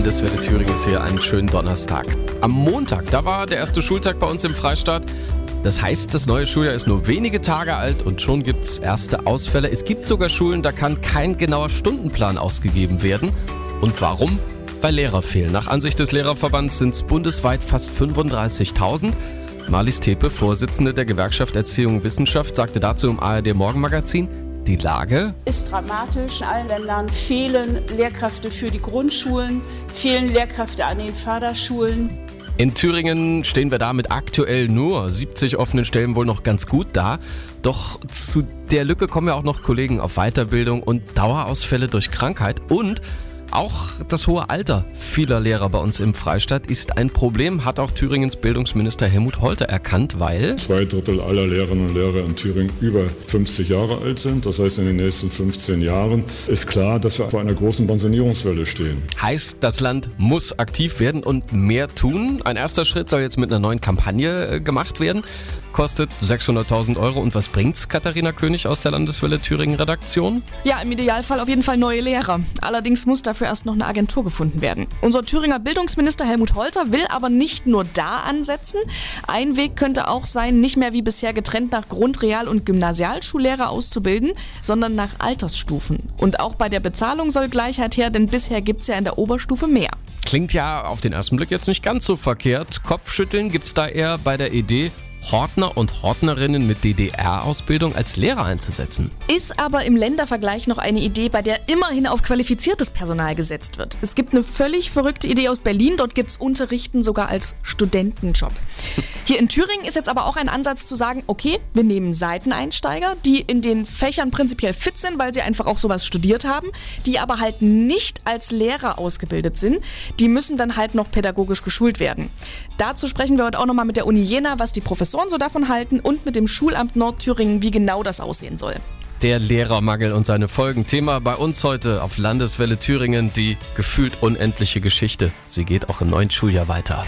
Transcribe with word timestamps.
Landeswelle 0.00 0.40
Thüringen 0.40 0.72
ist 0.72 0.86
hier 0.86 1.02
einen 1.02 1.20
schönen 1.20 1.46
Donnerstag. 1.46 2.06
Am 2.40 2.52
Montag, 2.52 3.10
da 3.10 3.22
war 3.26 3.44
der 3.44 3.58
erste 3.58 3.82
Schultag 3.82 4.18
bei 4.18 4.26
uns 4.26 4.44
im 4.44 4.54
Freistaat. 4.54 5.02
Das 5.62 5.82
heißt, 5.82 6.14
das 6.14 6.24
neue 6.24 6.46
Schuljahr 6.46 6.72
ist 6.72 6.86
nur 6.86 7.06
wenige 7.06 7.42
Tage 7.42 7.74
alt 7.76 8.02
und 8.04 8.18
schon 8.18 8.42
gibt 8.42 8.64
es 8.64 8.78
erste 8.78 9.26
Ausfälle. 9.26 9.70
Es 9.70 9.84
gibt 9.84 10.06
sogar 10.06 10.30
Schulen, 10.30 10.62
da 10.62 10.72
kann 10.72 11.02
kein 11.02 11.36
genauer 11.36 11.68
Stundenplan 11.68 12.38
ausgegeben 12.38 13.02
werden. 13.02 13.30
Und 13.82 14.00
warum? 14.00 14.38
Weil 14.80 14.94
Lehrer 14.94 15.20
fehlen. 15.20 15.52
Nach 15.52 15.66
Ansicht 15.66 15.98
des 15.98 16.12
Lehrerverbands 16.12 16.78
sind 16.78 16.94
es 16.94 17.02
bundesweit 17.02 17.62
fast 17.62 17.90
35.000. 17.90 19.12
Marlies 19.68 20.00
Tepe, 20.00 20.30
Vorsitzende 20.30 20.94
der 20.94 21.04
Gewerkschaft 21.04 21.56
Erziehung 21.56 21.96
und 21.96 22.04
Wissenschaft, 22.04 22.56
sagte 22.56 22.80
dazu 22.80 23.10
im 23.10 23.20
ARD 23.20 23.52
Morgenmagazin, 23.52 24.30
die 24.70 24.76
Lage 24.76 25.34
ist 25.46 25.68
dramatisch. 25.70 26.40
In 26.40 26.46
allen 26.46 26.68
Ländern 26.68 27.08
fehlen 27.08 27.78
Lehrkräfte 27.96 28.52
für 28.52 28.70
die 28.70 28.80
Grundschulen, 28.80 29.62
fehlen 29.92 30.32
Lehrkräfte 30.32 30.84
an 30.84 30.98
den 30.98 31.12
Förderschulen. 31.12 32.08
In 32.56 32.72
Thüringen 32.74 33.42
stehen 33.42 33.72
wir 33.72 33.78
da 33.78 33.92
mit 33.92 34.12
aktuell 34.12 34.68
nur 34.68 35.10
70 35.10 35.56
offenen 35.56 35.84
Stellen 35.84 36.14
wohl 36.14 36.24
noch 36.24 36.44
ganz 36.44 36.66
gut 36.66 36.88
da. 36.92 37.18
Doch 37.62 37.98
zu 38.00 38.44
der 38.70 38.84
Lücke 38.84 39.08
kommen 39.08 39.26
ja 39.26 39.34
auch 39.34 39.42
noch 39.42 39.62
Kollegen 39.62 39.98
auf 39.98 40.14
Weiterbildung 40.14 40.84
und 40.84 41.18
Dauerausfälle 41.18 41.88
durch 41.88 42.12
Krankheit 42.12 42.60
und 42.70 43.02
auch 43.52 43.74
das 44.08 44.26
hohe 44.26 44.48
Alter 44.48 44.84
vieler 44.94 45.40
Lehrer 45.40 45.68
bei 45.68 45.78
uns 45.78 46.00
im 46.00 46.14
Freistaat 46.14 46.66
ist 46.66 46.96
ein 46.96 47.10
Problem, 47.10 47.64
hat 47.64 47.78
auch 47.80 47.90
Thüringens 47.90 48.36
Bildungsminister 48.36 49.08
Helmut 49.08 49.40
Holter 49.40 49.64
erkannt, 49.66 50.20
weil 50.20 50.56
zwei 50.56 50.84
Drittel 50.84 51.20
aller 51.20 51.46
Lehrerinnen 51.46 51.88
und 51.88 51.94
Lehrer 51.94 52.24
in 52.24 52.36
Thüringen 52.36 52.72
über 52.80 53.04
50 53.26 53.68
Jahre 53.68 53.98
alt 53.98 54.18
sind. 54.18 54.46
Das 54.46 54.58
heißt, 54.58 54.78
in 54.78 54.86
den 54.86 54.96
nächsten 54.96 55.30
15 55.30 55.82
Jahren 55.82 56.24
ist 56.46 56.66
klar, 56.66 57.00
dass 57.00 57.18
wir 57.18 57.28
vor 57.28 57.40
einer 57.40 57.54
großen 57.54 57.86
Pensionierungswelle 57.86 58.66
stehen. 58.66 59.02
Heißt, 59.20 59.58
das 59.60 59.80
Land 59.80 60.10
muss 60.18 60.58
aktiv 60.58 61.00
werden 61.00 61.22
und 61.22 61.52
mehr 61.52 61.88
tun. 61.88 62.42
Ein 62.44 62.56
erster 62.56 62.84
Schritt 62.84 63.08
soll 63.08 63.20
jetzt 63.20 63.38
mit 63.38 63.50
einer 63.50 63.60
neuen 63.60 63.80
Kampagne 63.80 64.46
äh, 64.46 64.60
gemacht 64.60 65.00
werden 65.00 65.22
kostet 65.72 66.10
600.000 66.22 66.98
Euro. 66.98 67.20
Und 67.20 67.34
was 67.34 67.48
bringt's, 67.48 67.88
Katharina 67.88 68.32
König 68.32 68.66
aus 68.66 68.80
der 68.80 68.92
Landeswelle 68.92 69.40
Thüringen 69.40 69.76
Redaktion? 69.76 70.42
Ja, 70.64 70.80
im 70.80 70.92
Idealfall 70.92 71.40
auf 71.40 71.48
jeden 71.48 71.62
Fall 71.62 71.76
neue 71.76 72.00
Lehrer. 72.00 72.40
Allerdings 72.60 73.06
muss 73.06 73.22
dafür 73.22 73.46
erst 73.46 73.66
noch 73.66 73.74
eine 73.74 73.86
Agentur 73.86 74.24
gefunden 74.24 74.60
werden. 74.60 74.86
Unser 75.02 75.24
Thüringer 75.24 75.58
Bildungsminister 75.58 76.24
Helmut 76.24 76.54
Holter 76.54 76.92
will 76.92 77.06
aber 77.08 77.28
nicht 77.28 77.66
nur 77.66 77.84
da 77.84 78.20
ansetzen. 78.28 78.80
Ein 79.26 79.56
Weg 79.56 79.76
könnte 79.76 80.08
auch 80.08 80.24
sein, 80.24 80.60
nicht 80.60 80.76
mehr 80.76 80.92
wie 80.92 81.02
bisher 81.02 81.32
getrennt 81.32 81.72
nach 81.72 81.88
Grund-, 81.88 82.22
Real- 82.22 82.48
und 82.48 82.66
Gymnasialschullehrer 82.66 83.70
auszubilden, 83.70 84.32
sondern 84.62 84.94
nach 84.94 85.14
Altersstufen. 85.18 86.10
Und 86.18 86.40
auch 86.40 86.54
bei 86.54 86.68
der 86.68 86.80
Bezahlung 86.80 87.30
soll 87.30 87.48
Gleichheit 87.48 87.96
her, 87.96 88.10
denn 88.10 88.26
bisher 88.26 88.60
gibt's 88.60 88.86
ja 88.86 88.96
in 88.96 89.04
der 89.04 89.18
Oberstufe 89.18 89.66
mehr. 89.66 89.90
Klingt 90.24 90.52
ja 90.52 90.84
auf 90.84 91.00
den 91.00 91.12
ersten 91.12 91.36
Blick 91.36 91.50
jetzt 91.50 91.66
nicht 91.66 91.82
ganz 91.82 92.04
so 92.04 92.14
verkehrt. 92.14 92.82
Kopfschütteln 92.84 93.50
gibt's 93.50 93.74
da 93.74 93.88
eher 93.88 94.18
bei 94.18 94.36
der 94.36 94.52
Idee, 94.52 94.92
Hortner 95.32 95.76
und 95.76 96.02
Hortnerinnen 96.02 96.66
mit 96.66 96.82
DDR-Ausbildung 96.82 97.94
als 97.94 98.16
Lehrer 98.16 98.44
einzusetzen. 98.44 99.12
Ist 99.28 99.60
aber 99.60 99.84
im 99.84 99.94
Ländervergleich 99.94 100.66
noch 100.66 100.78
eine 100.78 100.98
Idee, 100.98 101.28
bei 101.28 101.40
der 101.40 101.68
immerhin 101.68 102.08
auf 102.08 102.22
qualifiziertes 102.22 102.90
Personal 102.90 103.36
gesetzt 103.36 103.78
wird. 103.78 103.96
Es 104.02 104.16
gibt 104.16 104.32
eine 104.32 104.42
völlig 104.42 104.90
verrückte 104.90 105.28
Idee 105.28 105.48
aus 105.48 105.60
Berlin, 105.60 105.94
dort 105.96 106.16
gibt 106.16 106.30
es 106.30 106.36
Unterrichten 106.36 107.04
sogar 107.04 107.28
als 107.28 107.54
Studentenjob. 107.62 108.52
Hier 109.24 109.38
in 109.38 109.48
Thüringen 109.48 109.84
ist 109.84 109.94
jetzt 109.94 110.08
aber 110.08 110.26
auch 110.26 110.34
ein 110.34 110.48
Ansatz 110.48 110.86
zu 110.86 110.96
sagen, 110.96 111.22
okay, 111.28 111.60
wir 111.74 111.84
nehmen 111.84 112.12
Seiteneinsteiger, 112.12 113.14
die 113.24 113.40
in 113.40 113.62
den 113.62 113.86
Fächern 113.86 114.32
prinzipiell 114.32 114.74
fit 114.74 114.98
sind, 114.98 115.18
weil 115.20 115.32
sie 115.32 115.42
einfach 115.42 115.66
auch 115.66 115.78
sowas 115.78 116.04
studiert 116.04 116.44
haben, 116.44 116.68
die 117.06 117.20
aber 117.20 117.38
halt 117.38 117.62
nicht 117.62 118.20
als 118.24 118.50
Lehrer 118.50 118.98
ausgebildet 118.98 119.56
sind. 119.56 119.78
Die 120.18 120.26
müssen 120.26 120.56
dann 120.56 120.76
halt 120.76 120.96
noch 120.96 121.08
pädagogisch 121.10 121.62
geschult 121.62 122.00
werden. 122.00 122.30
Dazu 122.78 123.06
sprechen 123.06 123.36
wir 123.36 123.44
heute 123.44 123.60
auch 123.60 123.66
nochmal 123.66 123.84
mit 123.84 123.96
der 123.96 124.06
Uni 124.06 124.22
Jena, 124.22 124.58
was 124.58 124.72
die 124.72 124.80
Professoren 124.80 125.19
Professoren 125.20 125.30
so 125.30 125.36
davon 125.36 125.68
halten 125.68 126.00
und 126.00 126.24
mit 126.24 126.36
dem 126.36 126.46
Schulamt 126.46 126.96
Nordthüringen, 126.96 127.62
wie 127.62 127.70
genau 127.70 128.02
das 128.02 128.20
aussehen 128.20 128.56
soll. 128.56 128.74
Der 129.22 129.38
Lehrermangel 129.38 130.12
und 130.12 130.24
seine 130.24 130.48
Folgen. 130.48 130.86
Thema 130.86 131.20
bei 131.20 131.34
uns 131.34 131.62
heute 131.62 132.02
auf 132.02 132.16
Landeswelle 132.16 132.78
Thüringen, 132.78 133.30
die 133.34 133.58
gefühlt 133.74 134.22
unendliche 134.22 134.80
Geschichte. 134.80 135.30
Sie 135.44 135.64
geht 135.64 135.90
auch 135.90 136.00
im 136.00 136.08
neuen 136.08 136.30
Schuljahr 136.30 136.68
weiter. 136.68 136.98